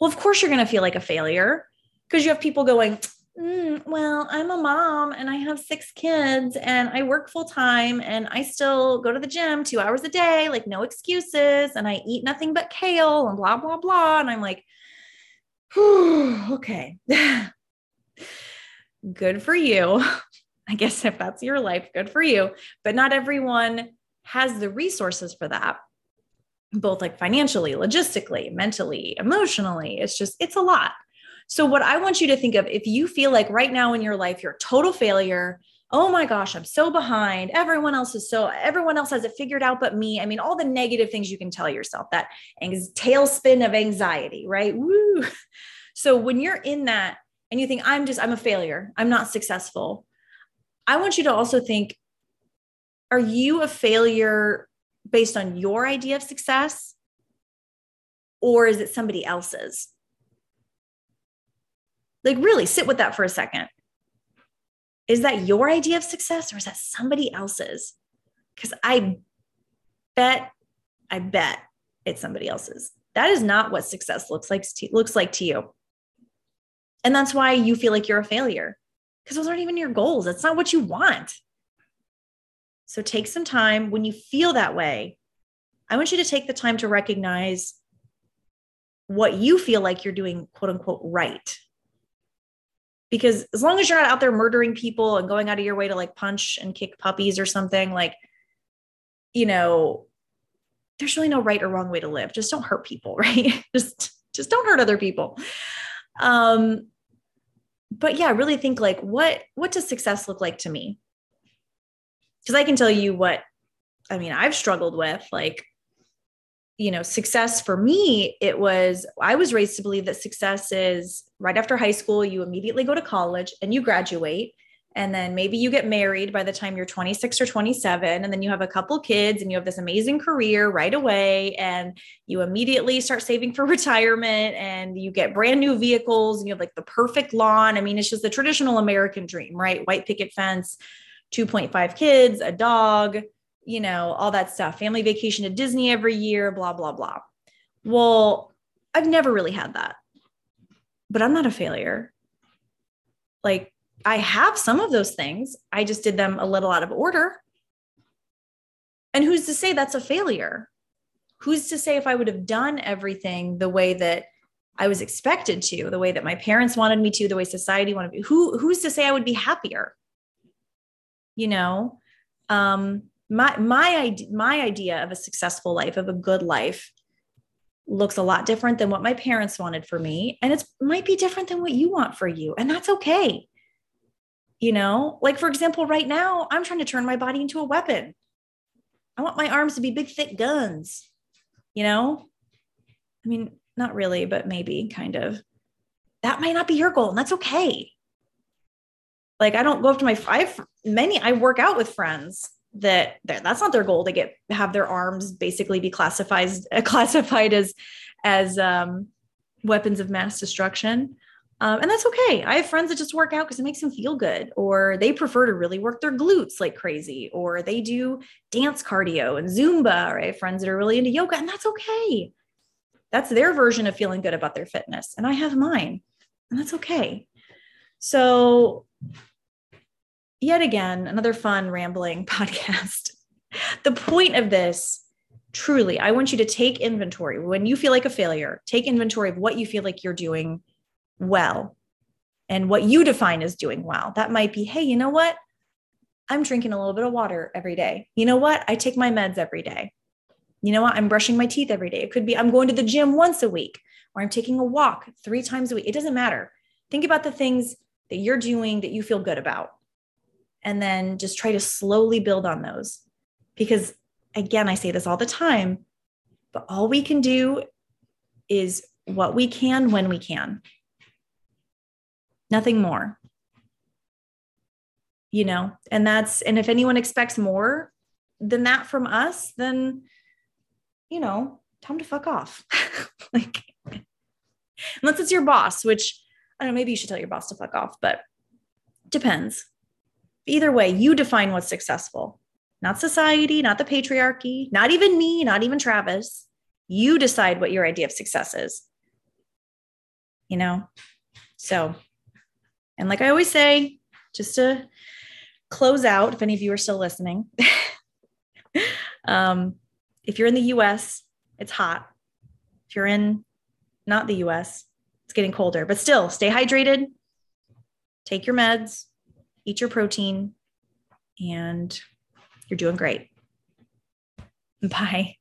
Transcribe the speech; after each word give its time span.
well 0.03 0.11
of 0.11 0.17
course 0.17 0.41
you're 0.41 0.51
going 0.51 0.65
to 0.65 0.69
feel 0.69 0.81
like 0.81 0.95
a 0.95 0.99
failure 0.99 1.65
because 2.09 2.25
you 2.25 2.29
have 2.29 2.41
people 2.41 2.65
going 2.65 2.99
mm, 3.39 3.81
well 3.85 4.27
i'm 4.29 4.51
a 4.51 4.57
mom 4.57 5.13
and 5.13 5.29
i 5.29 5.37
have 5.37 5.57
six 5.57 5.93
kids 5.93 6.57
and 6.57 6.89
i 6.89 7.01
work 7.01 7.29
full 7.29 7.45
time 7.45 8.01
and 8.01 8.27
i 8.31 8.43
still 8.43 8.99
go 8.99 9.13
to 9.13 9.19
the 9.19 9.27
gym 9.27 9.63
two 9.63 9.79
hours 9.79 10.03
a 10.03 10.09
day 10.09 10.49
like 10.49 10.67
no 10.67 10.83
excuses 10.83 11.71
and 11.77 11.87
i 11.87 12.01
eat 12.05 12.25
nothing 12.25 12.53
but 12.53 12.69
kale 12.69 13.29
and 13.29 13.37
blah 13.37 13.55
blah 13.55 13.77
blah 13.77 14.19
and 14.19 14.29
i'm 14.29 14.41
like 14.41 14.65
okay. 15.77 16.97
Good 19.13 19.41
for 19.41 19.55
you. 19.55 20.03
I 20.69 20.75
guess 20.75 21.03
if 21.03 21.17
that's 21.17 21.43
your 21.43 21.59
life, 21.59 21.89
good 21.93 22.09
for 22.09 22.21
you. 22.21 22.51
But 22.83 22.95
not 22.95 23.11
everyone 23.11 23.89
has 24.23 24.59
the 24.59 24.69
resources 24.69 25.33
for 25.33 25.47
that, 25.47 25.77
both 26.73 27.01
like 27.01 27.17
financially, 27.17 27.73
logistically, 27.73 28.51
mentally, 28.51 29.15
emotionally. 29.19 29.99
It's 29.99 30.17
just, 30.17 30.35
it's 30.39 30.55
a 30.55 30.61
lot. 30.61 30.91
So, 31.47 31.65
what 31.65 31.81
I 31.81 31.97
want 31.97 32.21
you 32.21 32.27
to 32.27 32.37
think 32.37 32.55
of 32.55 32.67
if 32.67 32.87
you 32.87 33.07
feel 33.07 33.31
like 33.31 33.49
right 33.49 33.71
now 33.71 33.93
in 33.93 34.01
your 34.01 34.15
life, 34.15 34.41
you're 34.41 34.53
a 34.53 34.57
total 34.59 34.93
failure, 34.93 35.59
oh 35.91 36.09
my 36.09 36.25
gosh, 36.25 36.55
I'm 36.55 36.65
so 36.65 36.89
behind. 36.89 37.51
Everyone 37.53 37.93
else 37.93 38.15
is 38.15 38.29
so, 38.29 38.47
everyone 38.47 38.97
else 38.97 39.11
has 39.11 39.23
it 39.23 39.33
figured 39.37 39.61
out 39.61 39.79
but 39.79 39.95
me. 39.95 40.19
I 40.19 40.25
mean, 40.25 40.39
all 40.39 40.55
the 40.55 40.63
negative 40.63 41.11
things 41.11 41.29
you 41.29 41.37
can 41.37 41.51
tell 41.51 41.69
yourself 41.69 42.07
that 42.11 42.29
tailspin 42.61 43.65
of 43.65 43.73
anxiety, 43.73 44.45
right? 44.47 44.75
Woo. 44.75 45.23
So, 45.95 46.17
when 46.17 46.41
you're 46.41 46.55
in 46.55 46.85
that 46.85 47.17
and 47.51 47.61
you 47.61 47.67
think, 47.67 47.83
I'm 47.85 48.07
just, 48.07 48.19
I'm 48.19 48.31
a 48.31 48.37
failure, 48.37 48.91
I'm 48.97 49.09
not 49.09 49.29
successful, 49.29 50.07
I 50.87 50.97
want 50.97 51.19
you 51.19 51.25
to 51.25 51.33
also 51.33 51.59
think 51.59 51.95
are 53.11 53.19
you 53.19 53.61
a 53.61 53.67
failure 53.67 54.67
based 55.09 55.37
on 55.37 55.57
your 55.57 55.87
idea 55.87 56.15
of 56.15 56.23
success? 56.23 56.95
Or 58.41 58.65
is 58.65 58.79
it 58.79 58.89
somebody 58.93 59.25
else's? 59.25 59.89
Like, 62.23 62.37
really 62.37 62.65
sit 62.65 62.87
with 62.87 62.97
that 62.97 63.15
for 63.15 63.23
a 63.23 63.29
second. 63.29 63.67
Is 65.07 65.21
that 65.21 65.41
your 65.41 65.69
idea 65.69 65.97
of 65.97 66.03
success 66.03 66.53
or 66.53 66.57
is 66.57 66.65
that 66.65 66.77
somebody 66.77 67.33
else's? 67.33 67.93
Because 68.55 68.73
I 68.83 69.17
bet, 70.15 70.51
I 71.09 71.19
bet 71.19 71.59
it's 72.05 72.21
somebody 72.21 72.47
else's. 72.47 72.91
That 73.15 73.29
is 73.29 73.43
not 73.43 73.71
what 73.71 73.85
success 73.85 74.31
looks 74.31 74.49
like 74.49 74.63
to, 74.77 74.89
looks 74.91 75.15
like 75.15 75.33
to 75.33 75.45
you. 75.45 75.73
And 77.03 77.13
that's 77.13 77.33
why 77.33 77.53
you 77.53 77.75
feel 77.75 77.91
like 77.91 78.07
you're 78.07 78.19
a 78.19 78.23
failure 78.23 78.77
because 79.23 79.37
those 79.37 79.47
aren't 79.47 79.61
even 79.61 79.77
your 79.77 79.89
goals. 79.89 80.25
That's 80.25 80.43
not 80.43 80.55
what 80.55 80.73
you 80.73 80.79
want. 80.79 81.33
So 82.85 83.01
take 83.01 83.27
some 83.27 83.45
time 83.45 83.91
when 83.91 84.05
you 84.05 84.11
feel 84.11 84.53
that 84.53 84.75
way. 84.75 85.17
I 85.89 85.97
want 85.97 86.11
you 86.11 86.17
to 86.17 86.29
take 86.29 86.47
the 86.47 86.53
time 86.53 86.77
to 86.77 86.87
recognize 86.87 87.75
what 89.07 89.33
you 89.33 89.57
feel 89.57 89.81
like 89.81 90.05
you're 90.05 90.13
doing, 90.13 90.47
quote 90.53 90.71
unquote, 90.71 91.01
right. 91.03 91.57
Because 93.09 93.45
as 93.53 93.61
long 93.61 93.79
as 93.79 93.89
you're 93.89 94.01
not 94.01 94.09
out 94.09 94.19
there 94.19 94.31
murdering 94.31 94.73
people 94.73 95.17
and 95.17 95.27
going 95.27 95.49
out 95.49 95.59
of 95.59 95.65
your 95.65 95.75
way 95.75 95.87
to 95.87 95.95
like 95.95 96.15
punch 96.15 96.57
and 96.61 96.73
kick 96.73 96.97
puppies 96.97 97.37
or 97.37 97.45
something, 97.45 97.93
like, 97.93 98.15
you 99.33 99.45
know, 99.45 100.07
there's 100.99 101.15
really 101.15 101.29
no 101.29 101.41
right 101.41 101.61
or 101.61 101.67
wrong 101.69 101.89
way 101.89 101.99
to 101.99 102.07
live. 102.07 102.33
Just 102.33 102.49
don't 102.49 102.63
hurt 102.63 102.85
people, 102.85 103.15
right? 103.17 103.63
just 103.75 104.11
just 104.33 104.49
don't 104.49 104.65
hurt 104.65 104.79
other 104.79 104.97
people. 104.97 105.37
Um, 106.19 106.87
but 107.91 108.17
yeah, 108.17 108.31
really 108.31 108.57
think 108.57 108.79
like 108.79 108.99
what 109.01 109.41
what 109.55 109.71
does 109.71 109.87
success 109.87 110.27
look 110.27 110.41
like 110.41 110.59
to 110.59 110.69
me? 110.69 110.97
Because 112.43 112.55
I 112.55 112.63
can 112.63 112.75
tell 112.75 112.91
you 112.91 113.13
what 113.13 113.41
I 114.09 114.17
mean, 114.17 114.31
I've 114.31 114.55
struggled 114.55 114.97
with 114.97 115.25
like 115.31 115.65
you 116.77 116.89
know, 116.91 117.03
success 117.03 117.61
for 117.61 117.77
me, 117.77 118.35
it 118.41 118.57
was 118.57 119.05
I 119.21 119.35
was 119.35 119.53
raised 119.53 119.75
to 119.77 119.83
believe 119.83 120.05
that 120.05 120.17
success 120.17 120.71
is 120.71 121.23
right 121.39 121.57
after 121.57 121.77
high 121.77 121.91
school, 121.91 122.25
you 122.25 122.41
immediately 122.41 122.83
go 122.83 122.95
to 122.95 123.01
college 123.01 123.53
and 123.61 123.73
you 123.73 123.81
graduate. 123.81 124.53
And 124.95 125.13
then 125.13 125.33
maybe 125.33 125.57
you 125.57 125.71
get 125.71 125.87
married 125.87 126.31
by 126.31 126.43
the 126.43 126.51
time 126.51 126.77
you're 126.77 126.85
26 126.85 127.41
or 127.41 127.47
27 127.47 128.23
and 128.23 128.31
then 128.31 128.43
you 128.43 128.49
have 128.51 128.61
a 128.61 128.67
couple 128.67 128.99
kids 128.99 129.41
and 129.41 129.51
you 129.51 129.57
have 129.57 129.65
this 129.65 129.79
amazing 129.79 130.19
career 130.19 130.69
right 130.69 130.93
away 130.93 131.55
and 131.55 131.97
you 132.27 132.41
immediately 132.41 133.01
start 133.01 133.23
saving 133.23 133.53
for 133.53 133.65
retirement 133.77 134.55
and 134.55 134.99
you 134.99 135.09
get 135.09 135.33
brand 135.33 135.59
new 135.59 135.77
vehicles 135.79 136.39
and 136.39 136.47
you 136.47 136.53
have 136.53 136.59
like 136.59 136.75
the 136.75 136.83
perfect 136.83 137.33
lawn. 137.33 137.77
I 137.77 137.81
mean 137.81 137.97
it's 137.97 138.09
just 138.09 138.21
the 138.21 138.29
traditional 138.29 138.77
american 138.77 139.25
dream 139.25 139.55
right? 139.55 139.85
White 139.87 140.05
picket 140.05 140.31
fence 140.33 140.77
2.5 141.33 141.95
kids 141.95 142.41
a 142.41 142.51
dog 142.51 143.19
you 143.65 143.79
know 143.79 144.13
all 144.13 144.31
that 144.31 144.51
stuff 144.51 144.79
family 144.79 145.01
vacation 145.01 145.43
to 145.43 145.49
disney 145.49 145.91
every 145.91 146.15
year 146.15 146.51
blah 146.51 146.73
blah 146.73 146.91
blah 146.91 147.19
well 147.83 148.51
i've 148.93 149.07
never 149.07 149.31
really 149.31 149.51
had 149.51 149.73
that 149.73 149.95
but 151.09 151.21
i'm 151.21 151.33
not 151.33 151.45
a 151.45 151.51
failure 151.51 152.13
like 153.43 153.73
I 154.05 154.17
have 154.17 154.57
some 154.57 154.79
of 154.79 154.91
those 154.91 155.15
things. 155.15 155.55
I 155.71 155.83
just 155.83 156.03
did 156.03 156.17
them 156.17 156.39
a 156.39 156.45
little 156.45 156.71
out 156.71 156.83
of 156.83 156.91
order. 156.91 157.41
And 159.13 159.23
who's 159.23 159.45
to 159.45 159.53
say 159.53 159.73
that's 159.73 159.95
a 159.95 160.01
failure? 160.01 160.69
Who's 161.37 161.69
to 161.69 161.77
say 161.77 161.97
if 161.97 162.07
I 162.07 162.15
would 162.15 162.27
have 162.27 162.45
done 162.45 162.79
everything 162.79 163.57
the 163.57 163.69
way 163.69 163.93
that 163.95 164.25
I 164.77 164.87
was 164.87 165.01
expected 165.01 165.61
to, 165.63 165.89
the 165.89 165.99
way 165.99 166.11
that 166.11 166.23
my 166.23 166.35
parents 166.35 166.75
wanted 166.75 166.99
me 166.99 167.11
to, 167.11 167.27
the 167.27 167.35
way 167.35 167.43
society 167.43 167.93
wanted 167.93 168.11
me, 168.11 168.21
who 168.21 168.57
who's 168.57 168.79
to 168.79 168.89
say 168.89 169.05
I 169.05 169.11
would 169.11 169.25
be 169.25 169.33
happier? 169.33 169.95
You 171.35 171.47
know, 171.47 171.99
um, 172.49 173.03
my 173.29 173.57
my 173.57 174.15
my 174.31 174.61
idea 174.61 175.03
of 175.03 175.11
a 175.11 175.15
successful 175.15 175.73
life, 175.73 175.97
of 175.97 176.07
a 176.07 176.13
good 176.13 176.43
life, 176.43 176.91
looks 177.87 178.17
a 178.17 178.23
lot 178.23 178.45
different 178.45 178.77
than 178.77 178.89
what 178.89 179.03
my 179.03 179.13
parents 179.13 179.59
wanted 179.59 179.85
for 179.85 179.99
me, 179.99 180.37
and 180.41 180.53
it 180.53 180.63
might 180.79 181.05
be 181.05 181.15
different 181.15 181.49
than 181.49 181.61
what 181.61 181.71
you 181.71 181.91
want 181.91 182.15
for 182.15 182.27
you, 182.27 182.53
and 182.57 182.69
that's 182.69 182.89
okay. 182.89 183.47
You 184.59 184.71
know? 184.71 185.19
Like 185.21 185.39
for 185.39 185.49
example 185.49 185.85
right 185.85 186.07
now 186.07 186.47
i'm 186.49 186.63
trying 186.63 186.79
to 186.79 186.85
turn 186.85 187.05
my 187.05 187.17
body 187.17 187.41
into 187.41 187.59
a 187.59 187.65
weapon. 187.65 188.13
I 189.17 189.21
want 189.21 189.37
my 189.37 189.49
arms 189.49 189.75
to 189.75 189.81
be 189.81 189.91
big 189.91 190.07
thick 190.07 190.37
guns 190.37 191.09
you 191.73 191.83
know? 191.83 192.29
I 193.25 193.29
mean 193.29 193.51
not 193.75 193.95
really 193.95 194.25
but 194.25 194.47
maybe 194.47 194.89
kind 194.93 195.15
of. 195.15 195.41
That 196.21 196.39
might 196.39 196.53
not 196.53 196.67
be 196.67 196.75
your 196.75 196.91
goal 196.91 197.09
and 197.09 197.17
that's 197.17 197.33
okay 197.33 197.92
like 199.43 199.55
i 199.55 199.63
don't 199.63 199.81
go 199.81 199.89
up 199.89 199.99
to 199.99 200.05
my 200.05 200.15
five 200.15 200.59
many 200.85 201.19
i 201.21 201.31
work 201.31 201.59
out 201.59 201.77
with 201.77 201.93
friends 201.93 202.49
that 202.73 203.17
that's 203.25 203.61
not 203.61 203.71
their 203.71 203.83
goal 203.83 204.03
to 204.03 204.11
get 204.11 204.35
have 204.49 204.73
their 204.73 204.87
arms 204.87 205.31
basically 205.31 205.79
be 205.79 205.89
classified 205.89 206.49
classified 206.83 207.53
as 207.53 207.73
as 208.23 208.57
um, 208.57 209.07
weapons 209.63 209.99
of 209.99 210.09
mass 210.09 210.39
destruction 210.39 211.15
um, 211.63 211.79
and 211.81 211.89
that's 211.89 212.05
okay. 212.05 212.43
I 212.43 212.55
have 212.55 212.65
friends 212.65 212.89
that 212.89 212.97
just 212.97 213.13
work 213.13 213.31
out 213.31 213.45
because 213.45 213.57
it 213.57 213.63
makes 213.63 213.79
them 213.79 213.89
feel 213.89 214.17
good, 214.17 214.51
or 214.57 214.97
they 214.99 215.13
prefer 215.13 215.45
to 215.45 215.53
really 215.53 215.79
work 215.79 216.01
their 216.01 216.11
glutes 216.11 216.59
like 216.59 216.75
crazy, 216.75 217.29
or 217.33 217.61
they 217.61 217.79
do 217.79 218.19
dance 218.51 218.83
cardio 218.83 219.39
and 219.39 219.47
Zumba, 219.47 220.11
or 220.11 220.19
I 220.19 220.25
have 220.25 220.39
friends 220.39 220.61
that 220.61 220.69
are 220.69 220.75
really 220.75 220.97
into 220.97 221.09
yoga, 221.09 221.37
and 221.37 221.47
that's 221.47 221.65
okay. 221.65 222.33
That's 223.13 223.29
their 223.29 223.53
version 223.53 223.87
of 223.87 223.95
feeling 223.95 224.19
good 224.19 224.33
about 224.33 224.55
their 224.55 224.65
fitness. 224.65 225.13
And 225.17 225.25
I 225.25 225.31
have 225.31 225.55
mine, 225.55 226.01
and 226.51 226.59
that's 226.59 226.73
okay. 226.73 227.27
So, 227.99 228.85
yet 230.43 230.61
again, 230.61 231.07
another 231.07 231.33
fun 231.33 231.69
rambling 231.71 232.25
podcast. 232.27 233.11
the 233.83 233.91
point 233.91 234.35
of 234.35 234.49
this 234.49 235.03
truly, 235.51 235.99
I 235.99 236.11
want 236.11 236.31
you 236.31 236.37
to 236.39 236.45
take 236.45 236.79
inventory 236.79 237.39
when 237.39 237.65
you 237.65 237.75
feel 237.75 237.91
like 237.91 238.05
a 238.05 238.09
failure, 238.09 238.61
take 238.65 238.85
inventory 238.85 239.29
of 239.29 239.37
what 239.37 239.57
you 239.57 239.65
feel 239.65 239.83
like 239.83 240.03
you're 240.03 240.13
doing 240.13 240.61
well 241.19 241.77
and 242.49 242.69
what 242.69 242.83
you 242.83 243.03
define 243.03 243.41
as 243.43 243.55
doing 243.55 243.83
well. 243.83 244.13
That 244.15 244.31
might 244.31 244.51
be, 244.51 244.63
hey, 244.63 244.81
you 244.81 244.97
know 244.97 245.09
what? 245.09 245.37
I'm 246.29 246.43
drinking 246.43 246.73
a 246.73 246.77
little 246.77 246.93
bit 246.93 247.05
of 247.05 247.13
water 247.13 247.51
every 247.53 247.75
day. 247.75 248.09
You 248.15 248.25
know 248.25 248.37
what? 248.37 248.63
I 248.67 248.75
take 248.75 248.97
my 248.97 249.11
meds 249.11 249.37
every 249.37 249.61
day. 249.61 249.93
You 250.61 250.71
know 250.71 250.81
what? 250.81 250.95
I'm 250.95 251.09
brushing 251.09 251.37
my 251.37 251.45
teeth 251.45 251.69
every 251.69 251.89
day. 251.89 252.01
It 252.01 252.11
could 252.11 252.25
be 252.25 252.37
I'm 252.37 252.51
going 252.51 252.67
to 252.69 252.73
the 252.73 252.83
gym 252.83 253.15
once 253.15 253.43
a 253.43 253.49
week 253.49 253.79
or 254.15 254.21
I'm 254.21 254.29
taking 254.29 254.59
a 254.59 254.63
walk 254.63 255.09
three 255.23 255.41
times 255.41 255.71
a 255.71 255.75
week. 255.75 255.87
It 255.87 255.93
doesn't 255.93 256.13
matter. 256.13 256.51
Think 256.89 257.03
about 257.03 257.23
the 257.23 257.31
things 257.31 257.75
that 258.09 258.17
you're 258.17 258.37
doing 258.37 258.81
that 258.81 258.91
you 258.91 259.03
feel 259.03 259.19
good 259.19 259.37
about. 259.37 259.71
And 260.63 260.81
then 260.81 261.17
just 261.17 261.37
try 261.37 261.51
to 261.51 261.59
slowly 261.59 262.19
build 262.19 262.45
on 262.45 262.61
those. 262.61 262.99
Because 263.55 263.93
again, 264.35 264.69
I 264.69 264.75
say 264.75 264.91
this 264.91 265.07
all 265.07 265.17
the 265.17 265.25
time, 265.25 265.85
but 266.53 266.65
all 266.69 266.87
we 266.87 267.01
can 267.01 267.21
do 267.21 267.63
is 268.49 268.85
what 269.05 269.35
we 269.35 269.47
can 269.47 269.91
when 269.91 270.09
we 270.09 270.19
can. 270.19 270.61
Nothing 272.49 272.81
more. 272.81 273.19
You 275.31 275.45
know, 275.45 275.71
and 275.89 276.05
that's, 276.05 276.43
and 276.43 276.59
if 276.59 276.69
anyone 276.69 276.95
expects 276.95 277.39
more 277.39 277.91
than 278.39 278.63
that 278.63 278.85
from 278.85 279.07
us, 279.07 279.51
then, 279.57 280.03
you 281.09 281.19
know, 281.19 281.59
time 281.81 281.97
to 281.97 282.05
fuck 282.05 282.27
off. 282.27 282.63
like, 283.33 283.63
unless 285.01 285.19
it's 285.19 285.31
your 285.31 285.41
boss, 285.41 285.83
which 285.83 286.21
I 286.59 286.65
don't 286.65 286.73
know, 286.73 286.79
maybe 286.79 286.91
you 286.91 286.97
should 286.97 287.09
tell 287.09 287.17
your 287.17 287.27
boss 287.27 287.49
to 287.49 287.55
fuck 287.55 287.73
off, 287.73 287.95
but 287.99 288.21
depends. 289.09 289.65
Either 290.45 290.71
way, 290.71 290.89
you 290.89 291.15
define 291.15 291.51
what's 291.51 291.67
successful 291.67 292.39
not 292.83 292.99
society, 292.99 293.61
not 293.61 293.77
the 293.77 293.85
patriarchy, 293.85 294.69
not 294.73 294.91
even 294.91 295.17
me, 295.17 295.45
not 295.45 295.63
even 295.63 295.79
Travis. 295.79 296.45
You 296.89 297.17
decide 297.17 297.61
what 297.61 297.71
your 297.71 297.87
idea 297.87 298.05
of 298.05 298.11
success 298.11 298.53
is. 298.53 298.83
You 300.49 300.57
know? 300.57 300.89
So, 301.55 301.95
and 302.97 303.07
like 303.07 303.21
I 303.21 303.29
always 303.29 303.49
say, 303.49 303.99
just 304.35 304.55
to 304.55 304.85
close 305.69 306.03
out, 306.03 306.33
if 306.33 306.41
any 306.41 306.53
of 306.53 306.61
you 306.61 306.73
are 306.73 306.77
still 306.77 306.97
listening, 306.97 307.45
um, 309.27 309.75
if 310.25 310.37
you're 310.37 310.49
in 310.49 310.53
the 310.53 310.73
US, 310.73 311.23
it's 311.57 311.71
hot. 311.71 312.05
If 312.89 312.97
you're 312.97 313.07
in 313.07 313.45
not 314.05 314.27
the 314.27 314.43
US, 314.47 314.83
it's 315.23 315.33
getting 315.33 315.53
colder, 315.53 315.85
but 315.85 315.97
still 315.97 316.29
stay 316.29 316.49
hydrated, 316.49 317.05
take 318.25 318.45
your 318.45 318.57
meds, 318.57 319.05
eat 319.65 319.81
your 319.81 319.89
protein, 319.89 320.53
and 321.39 321.99
you're 322.67 322.77
doing 322.77 322.95
great. 322.95 323.29
Bye. 324.81 325.37